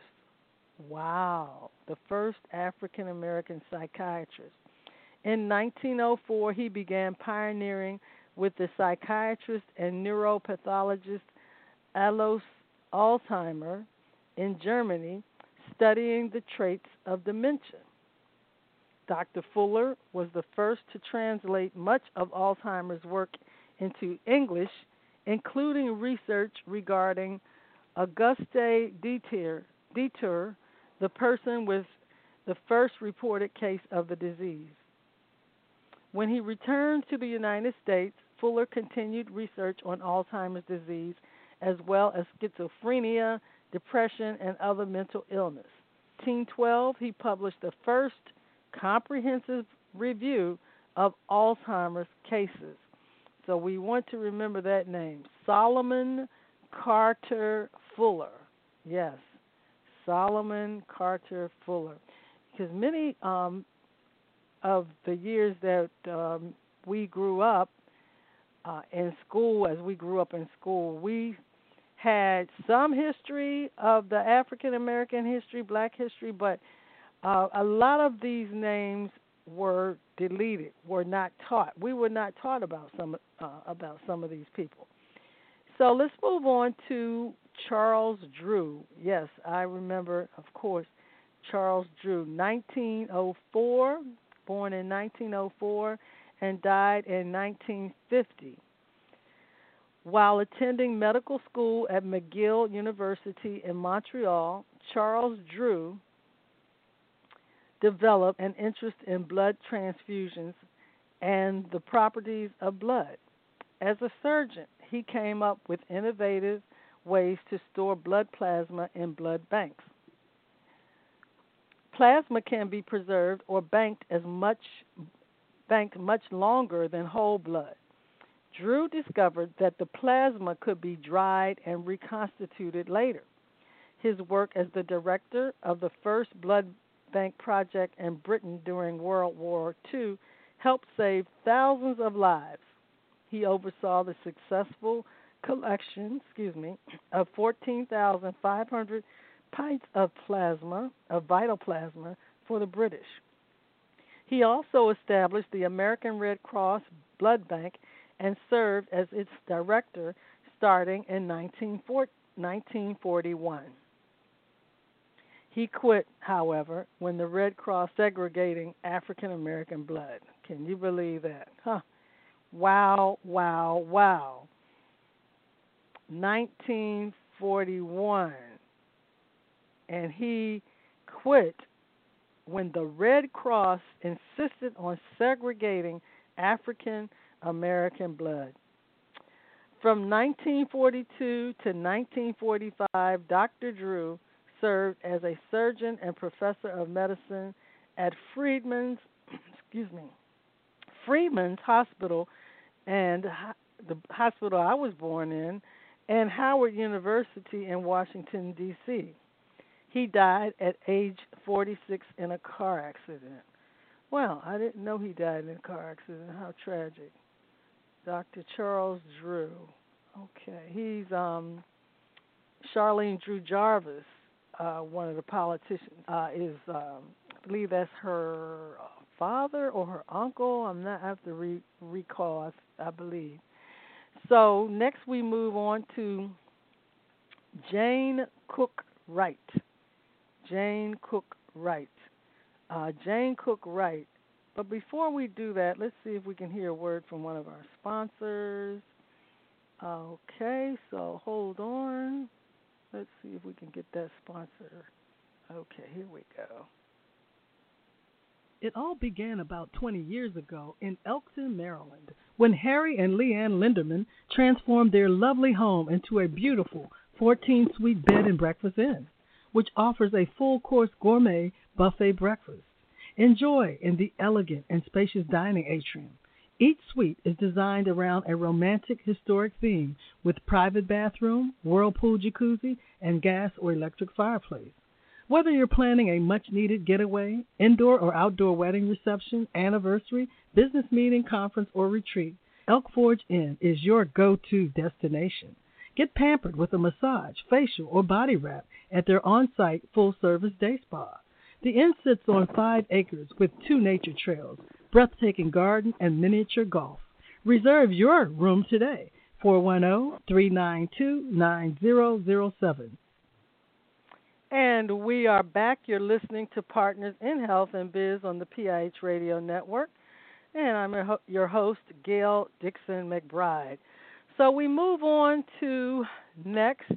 Wow, 0.88 1.70
the 1.86 1.96
first 2.08 2.38
African 2.52 3.08
American 3.08 3.60
psychiatrist. 3.70 4.54
In 5.24 5.48
1904, 5.48 6.52
he 6.52 6.68
began 6.68 7.14
pioneering 7.14 7.98
with 8.36 8.54
the 8.56 8.68
psychiatrist 8.76 9.64
and 9.76 10.06
neuropathologist 10.06 11.20
Alois 11.96 12.40
Alzheimer 12.92 13.84
in 14.36 14.58
Germany, 14.62 15.22
studying 15.74 16.30
the 16.30 16.42
traits 16.56 16.86
of 17.06 17.24
dementia. 17.24 17.80
Dr. 19.08 19.42
Fuller 19.54 19.96
was 20.12 20.28
the 20.34 20.44
first 20.54 20.82
to 20.92 21.00
translate 21.10 21.74
much 21.74 22.02
of 22.14 22.30
Alzheimer's 22.30 23.02
work 23.04 23.30
into 23.78 24.18
English, 24.26 24.70
including 25.26 25.98
research 25.98 26.52
regarding 26.66 27.40
Auguste 27.96 28.42
Deter, 29.02 29.64
the 29.94 31.08
person 31.08 31.64
with 31.64 31.86
the 32.46 32.56
first 32.68 32.94
reported 33.00 33.52
case 33.54 33.80
of 33.90 34.08
the 34.08 34.16
disease. 34.16 34.70
When 36.12 36.28
he 36.28 36.40
returned 36.40 37.04
to 37.10 37.18
the 37.18 37.26
United 37.26 37.74
States, 37.82 38.14
Fuller 38.40 38.66
continued 38.66 39.30
research 39.30 39.80
on 39.84 40.00
Alzheimer's 40.00 40.64
disease 40.68 41.14
as 41.60 41.76
well 41.86 42.12
as 42.16 42.24
schizophrenia, 42.40 43.40
depression, 43.72 44.38
and 44.40 44.56
other 44.58 44.86
mental 44.86 45.24
illness. 45.30 45.66
In 46.24 46.44
1912, 46.46 46.96
he 46.98 47.12
published 47.12 47.60
the 47.60 47.72
first 47.84 48.14
comprehensive 48.78 49.64
review 49.94 50.58
of 50.96 51.14
Alzheimer's 51.30 52.08
cases. 52.28 52.76
So 53.46 53.56
we 53.56 53.78
want 53.78 54.06
to 54.08 54.18
remember 54.18 54.60
that 54.60 54.88
name 54.88 55.24
Solomon 55.46 56.28
Carter 56.70 57.70
Fuller. 57.96 58.28
Yes, 58.84 59.14
Solomon 60.04 60.82
Carter 60.88 61.50
Fuller. 61.64 61.96
Because 62.52 62.72
many 62.74 63.16
um, 63.22 63.64
of 64.62 64.86
the 65.06 65.14
years 65.14 65.56
that 65.62 65.90
um, 66.10 66.52
we 66.86 67.06
grew 67.06 67.40
up 67.40 67.70
uh, 68.64 68.82
in 68.92 69.14
school, 69.26 69.66
as 69.66 69.78
we 69.78 69.94
grew 69.94 70.20
up 70.20 70.34
in 70.34 70.48
school, 70.60 70.98
we 70.98 71.36
had 71.96 72.48
some 72.66 72.92
history 72.92 73.70
of 73.78 74.08
the 74.08 74.16
African 74.16 74.74
American 74.74 75.26
history, 75.26 75.62
black 75.62 75.96
history, 75.96 76.32
but 76.32 76.60
uh, 77.22 77.48
a 77.54 77.64
lot 77.64 78.00
of 78.00 78.20
these 78.20 78.48
names 78.52 79.10
were 79.46 79.96
deleted, 80.16 80.72
were 80.86 81.04
not 81.04 81.32
taught. 81.48 81.72
We 81.80 81.92
were 81.92 82.08
not 82.08 82.34
taught 82.40 82.62
about 82.62 82.90
some 82.96 83.16
uh, 83.40 83.48
about 83.66 83.98
some 84.06 84.22
of 84.22 84.30
these 84.30 84.46
people. 84.54 84.86
So 85.78 85.92
let's 85.92 86.12
move 86.22 86.44
on 86.46 86.74
to 86.88 87.32
Charles 87.68 88.18
Drew. 88.40 88.84
Yes, 89.00 89.28
I 89.46 89.62
remember, 89.62 90.28
of 90.36 90.44
course, 90.54 90.86
Charles 91.50 91.86
Drew, 92.02 92.24
1904, 92.24 94.00
born 94.46 94.72
in 94.72 94.88
1904 94.88 95.98
and 96.40 96.60
died 96.62 97.04
in 97.06 97.32
1950. 97.32 98.56
While 100.04 100.38
attending 100.38 100.98
medical 100.98 101.40
school 101.50 101.86
at 101.90 102.04
McGill 102.04 102.72
University 102.72 103.62
in 103.64 103.76
Montreal, 103.76 104.64
Charles 104.94 105.38
Drew 105.54 105.98
developed 107.80 108.40
an 108.40 108.54
interest 108.58 108.96
in 109.06 109.22
blood 109.22 109.56
transfusions 109.70 110.54
and 111.20 111.66
the 111.72 111.80
properties 111.80 112.50
of 112.60 112.78
blood. 112.78 113.16
As 113.80 113.96
a 114.00 114.10
surgeon, 114.22 114.66
he 114.90 115.02
came 115.02 115.42
up 115.42 115.58
with 115.68 115.80
innovative 115.88 116.62
ways 117.04 117.38
to 117.50 117.60
store 117.72 117.96
blood 117.96 118.28
plasma 118.32 118.88
in 118.94 119.12
blood 119.12 119.48
banks. 119.48 119.84
Plasma 121.94 122.40
can 122.42 122.68
be 122.68 122.82
preserved 122.82 123.42
or 123.48 123.60
banked 123.60 124.04
as 124.10 124.22
much 124.24 124.60
banked 125.68 125.98
much 125.98 126.22
longer 126.30 126.88
than 126.88 127.04
whole 127.04 127.38
blood. 127.38 127.74
Drew 128.58 128.88
discovered 128.88 129.50
that 129.58 129.76
the 129.78 129.86
plasma 129.86 130.56
could 130.60 130.80
be 130.80 130.96
dried 130.96 131.60
and 131.66 131.86
reconstituted 131.86 132.88
later. 132.88 133.22
His 133.98 134.18
work 134.22 134.52
as 134.56 134.66
the 134.74 134.82
director 134.82 135.52
of 135.62 135.80
the 135.80 135.90
first 136.02 136.40
blood 136.40 136.66
bank 137.12 137.36
project 137.38 137.94
in 137.98 138.14
Britain 138.16 138.60
during 138.64 138.98
World 138.98 139.36
War 139.36 139.74
II 139.92 140.16
helped 140.58 140.88
save 140.96 141.26
thousands 141.44 141.98
of 142.00 142.16
lives. 142.16 142.62
He 143.30 143.44
oversaw 143.44 144.02
the 144.02 144.16
successful 144.24 145.04
collection, 145.44 146.20
excuse 146.24 146.56
me, 146.56 146.76
of 147.12 147.28
14,500 147.36 149.04
pints 149.52 149.84
of 149.94 150.10
plasma, 150.26 150.90
of 151.10 151.24
vital 151.24 151.56
plasma 151.56 152.16
for 152.46 152.58
the 152.58 152.66
British. 152.66 153.06
He 154.26 154.42
also 154.42 154.90
established 154.90 155.48
the 155.52 155.64
American 155.64 156.18
Red 156.18 156.42
Cross 156.42 156.82
Blood 157.18 157.48
Bank 157.48 157.74
and 158.20 158.36
served 158.50 158.88
as 158.92 159.06
its 159.12 159.30
director 159.46 160.14
starting 160.56 161.04
in 161.08 161.28
1941. 161.28 163.62
He 165.58 165.66
quit, 165.66 166.06
however, 166.20 166.86
when 167.00 167.18
the 167.18 167.26
Red 167.26 167.56
Cross 167.56 167.90
segregating 167.96 168.72
African 168.84 169.32
American 169.32 169.82
blood. 169.82 170.20
Can 170.46 170.64
you 170.64 170.76
believe 170.76 171.22
that? 171.22 171.48
Huh. 171.64 171.80
Wow, 172.52 173.18
wow, 173.24 173.84
wow. 173.90 174.46
1941. 176.06 178.32
And 179.88 180.12
he 180.12 180.62
quit 181.06 181.56
when 182.44 182.70
the 182.72 182.84
Red 182.84 183.32
Cross 183.32 183.80
insisted 184.02 184.74
on 184.76 184.96
segregating 185.18 186.00
African 186.36 187.10
American 187.42 188.12
blood. 188.12 188.52
From 189.82 190.08
1942 190.08 191.04
to 191.18 191.72
1945, 191.72 193.26
Dr. 193.26 193.72
Drew 193.72 194.20
served 194.60 194.98
as 195.04 195.22
a 195.24 195.38
surgeon 195.50 195.98
and 196.02 196.14
professor 196.14 196.68
of 196.68 196.88
medicine 196.88 197.54
at 197.96 198.12
Freedmen's, 198.34 198.98
excuse 199.54 199.90
me, 199.92 200.04
Freedmen's 201.06 201.58
Hospital 201.64 202.28
and 202.86 203.24
the 203.86 203.96
hospital 204.10 204.60
I 204.60 204.74
was 204.74 204.92
born 204.94 205.30
in, 205.30 205.62
and 206.08 206.30
Howard 206.30 206.74
University 206.74 207.66
in 207.66 207.84
Washington 207.84 208.52
D.C. 208.56 209.14
He 209.90 210.06
died 210.06 210.54
at 210.60 210.76
age 210.86 211.18
46 211.44 212.06
in 212.18 212.32
a 212.32 212.38
car 212.38 212.80
accident. 212.80 213.42
Well, 214.10 214.42
I 214.44 214.58
didn't 214.58 214.82
know 214.82 214.98
he 214.98 215.12
died 215.12 215.44
in 215.44 215.50
a 215.50 215.58
car 215.66 215.90
accident. 215.90 216.30
How 216.38 216.54
tragic. 216.64 217.12
Dr. 218.06 218.42
Charles 218.56 219.00
Drew. 219.20 219.50
Okay, 220.16 220.62
he's 220.70 221.12
um, 221.12 221.62
Charlene 222.74 223.20
Drew 223.22 223.40
Jarvis, 223.40 224.04
uh, 224.58 224.78
one 224.78 225.08
of 225.08 225.16
the 225.16 225.22
politicians. 225.22 225.90
Uh, 226.06 226.28
is 226.34 226.56
um, 226.68 227.02
I 227.30 227.46
believe 227.46 227.70
that's 227.70 227.90
her 228.00 228.76
father 229.18 229.70
or 229.70 229.86
her 229.86 230.04
uncle. 230.08 230.66
I'm 230.66 230.82
not 230.82 231.02
I 231.02 231.08
have 231.08 231.22
to 231.24 231.32
re- 231.32 231.62
recall. 231.80 232.52
I, 232.78 232.88
I 232.88 232.90
believe. 232.90 233.38
So 234.28 234.68
next 234.70 235.06
we 235.06 235.22
move 235.22 235.56
on 235.56 235.84
to 235.96 236.30
Jane 237.70 238.26
Cook 238.48 238.84
Wright. 239.06 239.38
Jane 240.48 240.96
Cook 241.02 241.36
Wright. 241.54 241.88
Uh, 242.70 242.92
Jane 243.04 243.34
Cook 243.36 243.60
Wright 243.64 244.06
but 244.58 244.68
before 244.68 245.08
we 245.12 245.28
do 245.28 245.52
that, 245.52 245.78
let's 245.78 245.94
see 246.02 246.16
if 246.16 246.26
we 246.26 246.34
can 246.34 246.50
hear 246.50 246.70
a 246.70 246.74
word 246.74 247.04
from 247.08 247.22
one 247.22 247.36
of 247.36 247.46
our 247.46 247.64
sponsors. 247.78 248.82
Okay, 249.80 250.74
so 250.90 251.20
hold 251.24 251.60
on. 251.60 252.28
Let's 252.92 253.10
see 253.22 253.34
if 253.34 253.44
we 253.44 253.52
can 253.54 253.68
get 253.68 253.86
that 253.92 254.10
sponsor. 254.24 254.86
Okay, 255.50 255.84
here 255.94 256.06
we 256.06 256.22
go. 256.36 256.66
It 258.60 258.74
all 258.74 258.96
began 258.96 259.38
about 259.38 259.72
20 259.74 260.00
years 260.00 260.34
ago 260.34 260.74
in 260.80 260.98
Elkton, 261.06 261.56
Maryland, 261.56 262.12
when 262.36 262.54
Harry 262.54 262.98
and 262.98 263.14
Leanne 263.14 263.58
Linderman 263.60 264.06
transformed 264.30 264.90
their 264.90 265.08
lovely 265.08 265.52
home 265.52 265.88
into 265.88 266.18
a 266.18 266.26
beautiful 266.26 266.90
14 267.18 267.72
suite 267.76 268.04
bed 268.04 268.26
and 268.26 268.36
breakfast 268.36 268.78
inn, 268.78 269.08
which 269.52 269.68
offers 269.76 270.12
a 270.12 270.30
full 270.36 270.58
course 270.58 270.90
gourmet 271.00 271.52
buffet 271.76 272.12
breakfast. 272.12 272.64
Enjoy 273.16 273.78
in 273.80 273.96
the 273.96 274.12
elegant 274.18 274.64
and 274.68 274.82
spacious 274.84 275.26
dining 275.26 275.66
atrium. 275.66 276.17
Each 276.60 276.80
suite 276.92 277.18
is 277.24 277.36
designed 277.36 277.86
around 277.86 278.24
a 278.26 278.34
romantic 278.34 279.00
historic 279.02 279.52
theme 279.60 279.94
with 280.24 280.44
private 280.44 280.88
bathroom, 280.88 281.54
whirlpool 281.62 282.18
jacuzzi, 282.18 282.78
and 283.00 283.22
gas 283.22 283.52
or 283.58 283.72
electric 283.72 284.10
fireplace. 284.12 284.72
Whether 285.28 285.50
you're 285.50 285.68
planning 285.68 286.08
a 286.08 286.18
much 286.18 286.50
needed 286.50 286.84
getaway, 286.84 287.44
indoor 287.60 288.00
or 288.00 288.12
outdoor 288.12 288.56
wedding 288.56 288.88
reception, 288.88 289.46
anniversary, 289.54 290.28
business 290.52 290.86
meeting, 290.90 291.22
conference, 291.22 291.70
or 291.74 291.88
retreat, 291.88 292.34
Elk 292.66 292.90
Forge 292.92 293.22
Inn 293.28 293.56
is 293.60 293.84
your 293.84 294.04
go 294.06 294.36
to 294.50 294.68
destination. 294.70 295.54
Get 295.94 296.14
pampered 296.14 296.56
with 296.56 296.72
a 296.72 296.78
massage, 296.78 297.36
facial, 297.48 297.86
or 297.86 298.02
body 298.02 298.34
wrap 298.34 298.66
at 298.90 299.06
their 299.06 299.24
on 299.24 299.52
site 299.56 299.84
full 299.94 300.16
service 300.20 300.54
day 300.58 300.78
spa. 300.82 301.20
The 301.62 301.78
inn 301.78 301.94
sits 302.02 302.28
on 302.28 302.46
five 302.48 302.84
acres 302.90 303.28
with 303.38 303.50
two 303.66 303.80
nature 303.80 304.12
trails, 304.12 304.58
breathtaking 304.92 305.50
garden, 305.50 305.94
and 306.00 306.20
miniature 306.20 306.64
golf. 306.64 306.98
Reserve 307.44 307.92
your 307.92 308.26
room 308.26 308.64
today. 308.68 309.10
410 309.42 310.18
392 310.26 311.28
9007. 311.30 312.96
And 314.50 315.00
we 315.00 315.26
are 315.26 315.42
back. 315.42 315.80
You're 315.86 316.00
listening 316.00 316.48
to 316.54 316.62
Partners 316.62 317.14
in 317.20 317.44
Health 317.44 317.70
and 317.74 317.92
Biz 317.92 318.20
on 318.24 318.38
the 318.38 318.46
PIH 318.46 319.02
Radio 319.02 319.38
Network. 319.40 319.90
And 320.54 320.76
I'm 320.76 321.18
your 321.26 321.46
host, 321.46 321.80
Gail 322.02 322.48
Dixon 322.60 323.08
McBride. 323.08 323.78
So 324.38 324.50
we 324.50 324.66
move 324.66 325.02
on 325.02 325.44
to 325.60 326.04
next, 326.44 326.92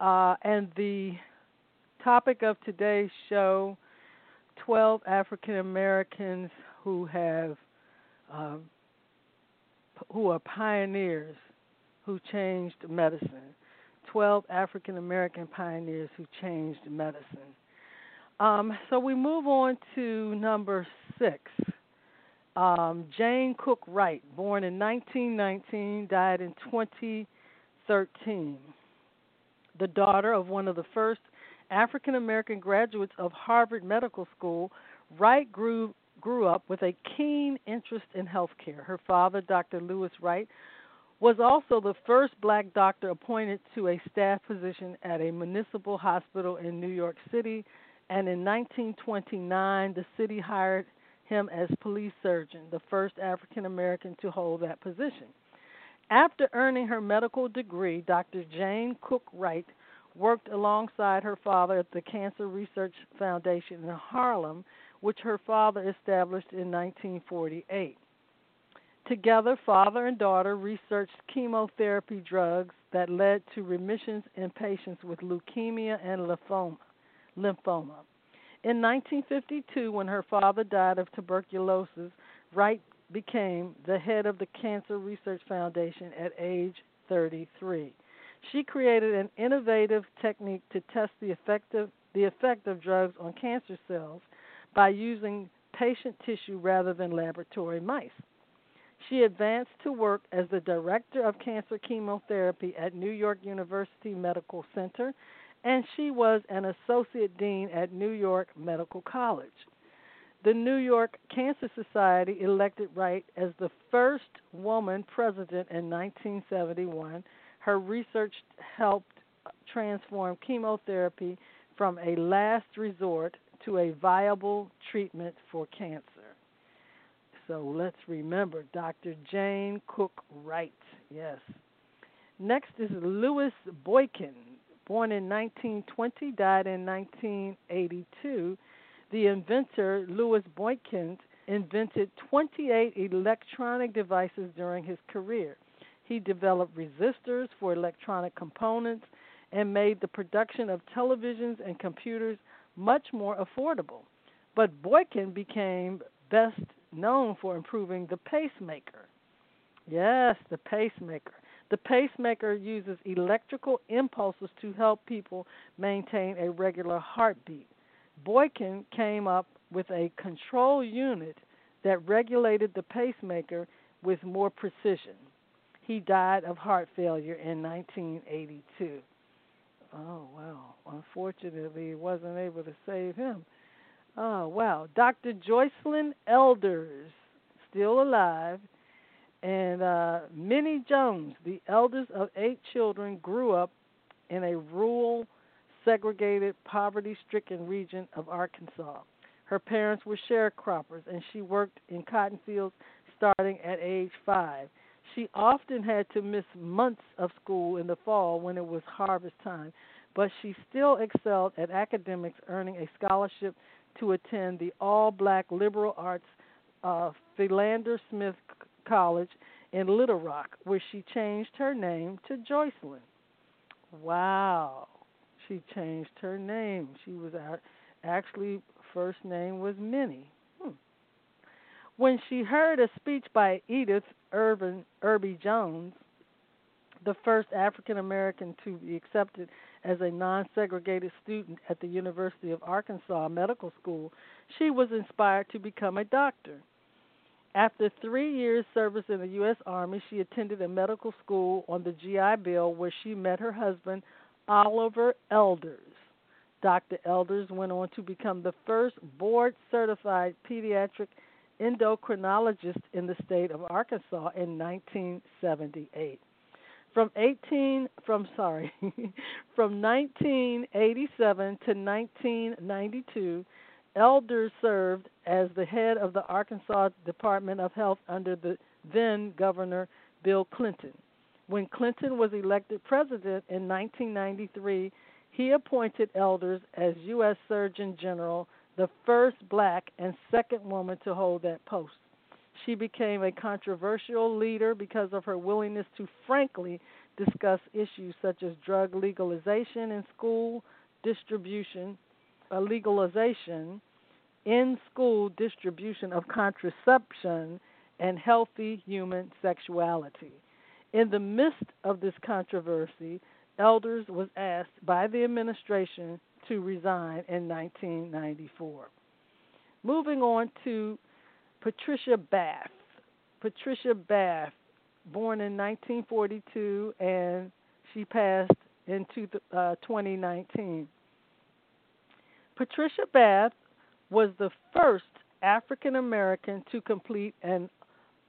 uh, 0.00 0.36
and 0.42 0.72
the 0.76 1.12
topic 2.02 2.42
of 2.42 2.56
today's 2.64 3.10
show 3.28 3.76
12 4.64 5.02
African 5.06 5.56
Americans 5.56 6.50
who 6.82 7.06
have. 7.06 7.56
Uh, 8.32 8.56
who 10.12 10.28
are 10.30 10.38
pioneers 10.40 11.36
who 12.04 12.20
changed 12.30 12.76
medicine. 12.88 13.54
12 14.12 14.44
African 14.48 14.98
American 14.98 15.46
pioneers 15.46 16.08
who 16.16 16.26
changed 16.40 16.80
medicine. 16.88 17.54
Um, 18.38 18.76
so 18.88 18.98
we 18.98 19.14
move 19.14 19.46
on 19.46 19.76
to 19.94 20.34
number 20.36 20.86
six. 21.18 21.40
Um, 22.54 23.06
Jane 23.16 23.54
Cook 23.58 23.80
Wright, 23.86 24.22
born 24.36 24.64
in 24.64 24.78
1919, 24.78 26.06
died 26.08 26.40
in 26.40 26.54
2013. 26.70 28.58
The 29.78 29.86
daughter 29.88 30.32
of 30.32 30.48
one 30.48 30.68
of 30.68 30.76
the 30.76 30.84
first 30.94 31.20
African 31.70 32.14
American 32.14 32.60
graduates 32.60 33.12
of 33.18 33.32
Harvard 33.32 33.84
Medical 33.84 34.26
School, 34.36 34.72
Wright 35.18 35.50
grew, 35.50 35.94
grew 36.20 36.46
up 36.46 36.62
with 36.68 36.82
a 36.82 36.94
keen 37.16 37.58
interest 37.66 38.06
in 38.14 38.26
healthcare. 38.26 38.82
Her 38.84 38.98
father, 39.06 39.40
Dr. 39.40 39.80
Lewis 39.80 40.12
Wright, 40.20 40.48
was 41.20 41.36
also 41.40 41.80
the 41.80 41.94
first 42.06 42.38
black 42.40 42.66
doctor 42.74 43.10
appointed 43.10 43.60
to 43.74 43.88
a 43.88 44.00
staff 44.10 44.40
position 44.46 44.96
at 45.02 45.20
a 45.20 45.30
municipal 45.30 45.96
hospital 45.96 46.56
in 46.56 46.80
New 46.80 46.88
York 46.88 47.16
City, 47.30 47.64
and 48.10 48.28
in 48.28 48.44
1929 48.44 49.94
the 49.94 50.04
city 50.16 50.38
hired 50.38 50.86
him 51.24 51.48
as 51.52 51.68
police 51.80 52.12
surgeon, 52.22 52.60
the 52.70 52.80
first 52.90 53.18
African 53.18 53.66
American 53.66 54.16
to 54.20 54.30
hold 54.30 54.60
that 54.60 54.80
position. 54.80 55.26
After 56.10 56.48
earning 56.52 56.86
her 56.86 57.00
medical 57.00 57.48
degree, 57.48 58.02
Dr. 58.06 58.44
Jane 58.56 58.96
Cook 59.00 59.24
Wright 59.32 59.66
worked 60.16 60.48
alongside 60.48 61.22
her 61.22 61.38
father 61.42 61.78
at 61.78 61.90
the 61.92 62.00
Cancer 62.00 62.48
Research 62.48 62.94
Foundation 63.18 63.84
in 63.84 63.90
Harlem, 63.90 64.64
which 65.00 65.18
her 65.20 65.38
father 65.46 65.88
established 65.88 66.52
in 66.52 66.70
1948. 66.70 67.98
Together, 69.06 69.56
father 69.64 70.06
and 70.06 70.18
daughter 70.18 70.56
researched 70.56 71.14
chemotherapy 71.32 72.22
drugs 72.28 72.74
that 72.92 73.08
led 73.08 73.40
to 73.54 73.62
remissions 73.62 74.24
in 74.34 74.50
patients 74.50 75.02
with 75.04 75.20
leukemia 75.20 75.98
and 76.04 76.22
lymphoma. 76.22 76.76
lymphoma. 77.38 78.02
In 78.64 78.82
1952, 78.82 79.92
when 79.92 80.08
her 80.08 80.24
father 80.28 80.64
died 80.64 80.98
of 80.98 81.10
tuberculosis, 81.12 82.10
Wright 82.52 82.80
became 83.12 83.76
the 83.86 83.98
head 83.98 84.26
of 84.26 84.38
the 84.38 84.48
Cancer 84.60 84.98
Research 84.98 85.40
Foundation 85.48 86.10
at 86.18 86.32
age 86.38 86.74
33. 87.08 87.92
She 88.52 88.62
created 88.62 89.14
an 89.14 89.30
innovative 89.36 90.04
technique 90.20 90.62
to 90.72 90.80
test 90.92 91.12
the, 91.20 91.30
effective, 91.30 91.90
the 92.14 92.24
effect 92.24 92.66
of 92.66 92.80
drugs 92.80 93.14
on 93.20 93.32
cancer 93.34 93.78
cells 93.88 94.22
by 94.74 94.88
using 94.88 95.48
patient 95.72 96.16
tissue 96.24 96.58
rather 96.58 96.94
than 96.94 97.10
laboratory 97.10 97.80
mice. 97.80 98.10
She 99.08 99.22
advanced 99.22 99.70
to 99.82 99.92
work 99.92 100.22
as 100.32 100.48
the 100.50 100.60
director 100.60 101.22
of 101.22 101.38
cancer 101.38 101.78
chemotherapy 101.78 102.74
at 102.76 102.94
New 102.94 103.10
York 103.10 103.38
University 103.42 104.14
Medical 104.14 104.64
Center, 104.74 105.12
and 105.64 105.84
she 105.96 106.10
was 106.10 106.42
an 106.48 106.64
associate 106.64 107.36
dean 107.38 107.68
at 107.70 107.92
New 107.92 108.10
York 108.10 108.48
Medical 108.56 109.02
College. 109.02 109.48
The 110.44 110.54
New 110.54 110.76
York 110.76 111.18
Cancer 111.34 111.70
Society 111.74 112.40
elected 112.40 112.88
Wright 112.94 113.24
as 113.36 113.50
the 113.58 113.70
first 113.90 114.30
woman 114.52 115.02
president 115.02 115.68
in 115.70 115.90
1971. 115.90 117.24
Her 117.66 117.80
research 117.80 118.32
helped 118.76 119.18
transform 119.72 120.38
chemotherapy 120.46 121.36
from 121.76 121.98
a 121.98 122.14
last 122.14 122.76
resort 122.76 123.36
to 123.64 123.78
a 123.78 123.90
viable 123.90 124.70
treatment 124.92 125.34
for 125.50 125.66
cancer. 125.76 126.36
So 127.48 127.64
let's 127.64 127.96
remember 128.06 128.62
Dr. 128.72 129.16
Jane 129.28 129.82
Cook 129.88 130.12
Wright. 130.44 130.72
Yes. 131.12 131.38
Next 132.38 132.70
is 132.78 132.90
Louis 133.02 133.50
Boykin, 133.84 134.36
born 134.86 135.10
in 135.10 135.28
1920, 135.28 136.30
died 136.36 136.68
in 136.68 136.86
1982. 136.86 138.56
The 139.10 139.26
inventor, 139.26 140.06
Louis 140.08 140.42
Boykin, 140.54 141.18
invented 141.48 142.12
28 142.30 142.92
electronic 142.96 143.92
devices 143.92 144.52
during 144.56 144.84
his 144.84 144.98
career. 145.08 145.56
He 146.06 146.20
developed 146.20 146.76
resistors 146.76 147.48
for 147.58 147.72
electronic 147.72 148.34
components 148.34 149.04
and 149.52 149.72
made 149.72 150.00
the 150.00 150.08
production 150.08 150.70
of 150.70 150.80
televisions 150.94 151.56
and 151.64 151.78
computers 151.78 152.38
much 152.76 153.06
more 153.12 153.36
affordable. 153.36 154.02
But 154.54 154.82
Boykin 154.82 155.32
became 155.32 156.00
best 156.30 156.60
known 156.92 157.36
for 157.40 157.56
improving 157.56 158.06
the 158.06 158.16
pacemaker. 158.16 159.06
Yes, 159.88 160.36
the 160.50 160.58
pacemaker. 160.58 161.34
The 161.70 161.76
pacemaker 161.76 162.54
uses 162.54 162.98
electrical 163.04 163.80
impulses 163.88 164.50
to 164.60 164.72
help 164.72 165.04
people 165.06 165.46
maintain 165.78 166.36
a 166.38 166.50
regular 166.50 166.98
heartbeat. 166.98 167.68
Boykin 168.24 168.84
came 168.94 169.26
up 169.26 169.46
with 169.72 169.90
a 169.90 170.10
control 170.16 170.82
unit 170.82 171.36
that 171.82 172.06
regulated 172.08 172.72
the 172.74 172.82
pacemaker 172.82 173.66
with 174.02 174.22
more 174.22 174.50
precision. 174.50 175.16
He 175.86 176.00
died 176.00 176.44
of 176.44 176.58
heart 176.58 176.88
failure 176.96 177.34
in 177.34 177.62
1982. 177.62 178.98
Oh, 179.94 180.28
wow. 180.34 180.74
Unfortunately, 180.92 181.88
he 181.88 181.94
wasn't 181.94 182.36
able 182.36 182.64
to 182.64 182.74
save 182.84 183.14
him. 183.14 183.44
Oh, 184.16 184.48
wow. 184.48 184.88
Dr. 184.96 185.32
Joycelyn 185.32 186.12
Elders, 186.26 187.10
still 187.70 188.02
alive, 188.02 188.58
and 189.42 189.82
uh, 189.82 190.20
Minnie 190.34 190.82
Jones, 190.88 191.34
the 191.44 191.60
eldest 191.68 192.10
of 192.10 192.30
eight 192.36 192.58
children, 192.72 193.18
grew 193.18 193.52
up 193.52 193.70
in 194.30 194.42
a 194.42 194.56
rural, 194.56 195.24
segregated, 195.84 196.56
poverty 196.64 197.16
stricken 197.28 197.64
region 197.66 198.08
of 198.14 198.28
Arkansas. 198.28 199.00
Her 199.44 199.60
parents 199.60 200.04
were 200.04 200.18
sharecroppers, 200.28 201.06
and 201.10 201.22
she 201.32 201.42
worked 201.42 201.78
in 201.88 202.02
cotton 202.02 202.40
fields 202.44 202.74
starting 203.16 203.60
at 203.60 203.78
age 203.80 204.10
five. 204.24 204.68
She 205.14 205.28
often 205.34 205.82
had 205.82 206.06
to 206.10 206.22
miss 206.22 206.44
months 206.58 207.02
of 207.18 207.30
school 207.42 207.78
in 207.78 207.86
the 207.86 207.96
fall 208.04 208.40
when 208.40 208.56
it 208.56 208.66
was 208.66 208.82
harvest 208.86 209.34
time, 209.42 209.72
but 210.14 210.30
she 210.42 210.54
still 210.68 210.96
excelled 210.96 211.52
at 211.56 211.70
academics, 211.70 212.38
earning 212.48 212.76
a 212.76 212.88
scholarship 212.98 213.54
to 214.00 214.12
attend 214.12 214.58
the 214.58 214.72
all 214.80 215.10
black 215.10 215.46
liberal 215.50 215.94
arts 215.96 216.24
uh, 216.84 217.10
Philander 217.36 218.00
Smith 218.10 218.34
College 218.86 219.30
in 219.72 219.86
Little 219.86 220.20
Rock, 220.20 220.56
where 220.64 220.82
she 220.92 221.04
changed 221.14 221.50
her 221.58 221.74
name 221.74 222.18
to 222.28 222.36
Joycelyn. 222.36 223.00
Wow, 224.02 224.88
she 225.48 225.62
changed 225.74 226.10
her 226.20 226.38
name. 226.38 226.88
She 227.04 227.12
was 227.12 227.32
actually 228.04 228.60
first 228.92 229.18
name 229.24 229.60
was 229.60 229.74
Minnie. 229.78 230.30
When 231.98 232.20
she 232.28 232.42
heard 232.42 232.78
a 232.78 232.88
speech 233.00 233.24
by 233.32 233.62
Edith 233.68 234.04
Irvin 234.32 234.84
Irby 235.00 235.38
Jones, 235.42 235.94
the 237.06 237.14
first 237.24 237.48
African 237.54 237.98
American 237.98 238.54
to 238.64 238.76
be 238.76 238.96
accepted 238.96 239.48
as 239.82 239.98
a 240.00 240.10
non 240.10 240.46
segregated 240.54 241.10
student 241.22 241.58
at 241.70 241.80
the 241.80 241.86
University 241.86 242.50
of 242.50 242.62
Arkansas 242.62 243.28
Medical 243.28 243.72
School, 243.80 244.12
she 244.58 244.70
was 244.70 244.88
inspired 244.92 245.48
to 245.52 245.58
become 245.58 245.96
a 245.96 246.04
doctor. 246.04 246.60
After 247.54 247.90
three 248.02 248.36
years' 248.36 248.66
service 248.74 249.04
in 249.08 249.20
the 249.20 249.28
U.S. 249.28 249.56
Army, 249.64 250.02
she 250.10 250.20
attended 250.20 250.60
a 250.60 250.68
medical 250.68 251.14
school 251.24 251.64
on 251.66 251.82
the 251.82 251.92
GI 251.92 252.42
Bill 252.42 252.74
where 252.74 252.92
she 253.02 253.14
met 253.14 253.40
her 253.40 253.52
husband, 253.52 254.02
Oliver 254.48 255.14
Elders. 255.30 255.80
Dr. 256.62 256.98
Elders 257.06 257.48
went 257.48 257.72
on 257.72 257.88
to 257.96 258.02
become 258.02 258.42
the 258.42 258.52
first 258.66 258.96
board 259.18 259.54
certified 259.70 260.34
pediatric 260.48 261.08
endocrinologist 261.60 262.80
in 262.92 263.06
the 263.06 263.16
state 263.24 263.50
of 263.50 263.62
Arkansas 263.64 264.30
in 264.36 264.58
1978. 264.58 266.20
From 266.94 267.10
18 267.16 267.88
from 268.06 268.26
sorry, 268.36 268.72
from 269.54 269.82
1987 269.82 271.36
to 271.36 271.74
1992, 271.74 273.44
Elders 273.96 274.52
served 274.62 275.08
as 275.26 275.48
the 275.56 275.64
head 275.64 275.98
of 275.98 276.12
the 276.12 276.24
Arkansas 276.26 276.90
Department 277.04 277.60
of 277.60 277.72
Health 277.72 277.98
under 278.08 278.36
the 278.36 278.56
then 278.92 279.32
Governor 279.36 279.88
Bill 280.22 280.46
Clinton. 280.46 280.92
When 281.48 281.66
Clinton 281.66 282.18
was 282.18 282.32
elected 282.32 282.82
president 282.84 283.44
in 283.48 283.68
1993, 283.68 284.90
he 285.30 285.50
appointed 285.50 286.10
Elders 286.14 286.60
as 286.74 286.94
U.S. 287.04 287.36
Surgeon 287.48 287.96
General, 288.00 288.48
the 288.76 288.88
first 289.04 289.36
black 289.48 289.90
and 289.98 290.14
second 290.30 290.62
woman 290.64 290.98
to 291.04 291.14
hold 291.14 291.42
that 291.42 291.64
post. 291.64 291.94
She 292.64 292.74
became 292.74 293.22
a 293.22 293.32
controversial 293.32 294.36
leader 294.36 294.74
because 294.74 295.10
of 295.12 295.24
her 295.24 295.38
willingness 295.38 295.86
to 295.96 296.08
frankly 296.26 296.80
discuss 297.16 297.60
issues 297.72 298.14
such 298.20 298.42
as 298.42 298.52
drug 298.64 298.94
legalization 298.94 299.92
in 299.92 300.04
school 300.16 300.64
distribution, 301.02 301.96
uh, 302.50 302.60
legalization 302.60 303.80
in 304.44 304.78
school 304.90 305.30
distribution 305.30 306.12
of 306.12 306.26
contraception, 306.28 307.60
and 307.98 308.18
healthy 308.18 308.82
human 308.86 309.32
sexuality. 309.42 310.32
In 310.92 311.10
the 311.10 311.18
midst 311.18 311.64
of 311.84 312.00
this 312.00 312.14
controversy, 312.24 313.20
Elders 313.58 314.06
was 314.08 314.28
asked 314.36 314.84
by 314.84 315.06
the 315.06 315.24
administration 315.24 316.20
to 316.48 316.60
resign 316.60 317.24
in 317.28 317.48
1994. 317.48 318.88
Moving 319.82 320.22
on 320.22 320.50
to 320.64 320.98
Patricia 321.60 322.16
Bath. 322.16 322.70
Patricia 323.40 323.94
Bath, 323.94 324.52
born 325.12 325.40
in 325.40 325.56
1942 325.56 326.94
and 327.00 327.50
she 327.92 328.04
passed 328.04 328.52
in 328.86 329.06
two, 329.14 329.28
uh, 329.52 329.76
2019. 329.86 330.88
Patricia 332.56 333.02
Bath 333.12 333.52
was 334.10 334.30
the 334.38 334.50
first 334.74 335.04
African 335.42 335.96
American 335.96 336.64
to 336.72 336.80
complete 336.80 337.34
an 337.42 337.68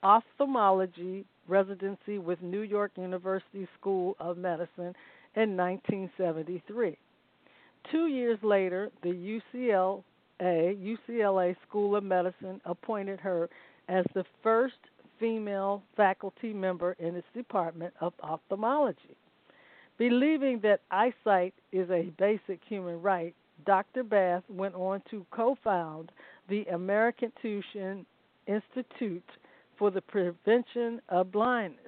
ophthalmology 0.03 1.25
residency 1.47 2.17
with 2.17 2.41
New 2.41 2.61
York 2.61 2.91
University 2.97 3.67
School 3.79 4.15
of 4.19 4.37
Medicine 4.37 4.93
in 5.35 5.55
1973. 5.55 6.97
Two 7.91 8.07
years 8.07 8.39
later, 8.43 8.91
the 9.01 9.09
UCLA, 9.09 10.03
UCLA 10.41 11.55
School 11.67 11.95
of 11.95 12.03
Medicine 12.03 12.59
appointed 12.65 13.19
her 13.19 13.49
as 13.87 14.05
the 14.13 14.25
first 14.43 14.75
female 15.19 15.83
faculty 15.95 16.53
member 16.53 16.95
in 16.99 17.15
its 17.15 17.27
department 17.33 17.93
of 18.01 18.13
ophthalmology. 18.21 19.15
Believing 19.97 20.59
that 20.61 20.81
eyesight 20.91 21.53
is 21.71 21.89
a 21.89 22.11
basic 22.17 22.59
human 22.67 23.01
right, 23.01 23.33
Dr. 23.65 24.03
Bath 24.03 24.43
went 24.49 24.75
on 24.75 25.01
to 25.09 25.25
co 25.31 25.57
found 25.63 26.11
the 26.49 26.65
American 26.65 27.31
Tuition 27.41 28.05
Institute 28.45 29.29
for 29.77 29.89
the 29.89 30.01
Prevention 30.01 31.01
of 31.09 31.31
Blindness. 31.31 31.81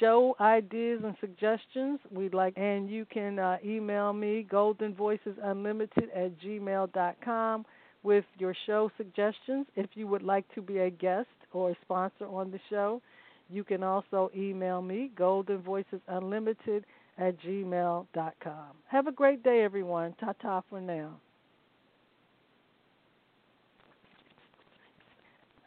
show 0.00 0.34
ideas 0.40 1.02
and 1.04 1.14
suggestions, 1.20 2.00
we'd 2.10 2.34
like, 2.34 2.54
and 2.56 2.88
you 2.90 3.04
can 3.04 3.38
uh, 3.38 3.58
email 3.64 4.12
me 4.12 4.46
goldenvoicesunlimited 4.50 6.08
at 6.14 6.40
gmail.com 6.40 7.66
with 8.02 8.24
your 8.38 8.54
show 8.66 8.90
suggestions. 8.96 9.66
If 9.76 9.90
you 9.94 10.06
would 10.06 10.22
like 10.22 10.46
to 10.54 10.62
be 10.62 10.78
a 10.78 10.90
guest 10.90 11.28
or 11.52 11.70
a 11.70 11.76
sponsor 11.82 12.26
on 12.26 12.50
the 12.50 12.60
show, 12.70 13.02
you 13.50 13.64
can 13.64 13.82
also 13.82 14.30
email 14.36 14.82
me, 14.82 15.10
goldenvoicesunlimited 15.18 16.84
at 17.18 17.38
gmail.com. 17.40 18.66
Have 18.86 19.06
a 19.06 19.12
great 19.12 19.42
day, 19.42 19.62
everyone. 19.62 20.14
Ta 20.20 20.32
ta 20.40 20.62
for 20.68 20.80
now. 20.80 21.20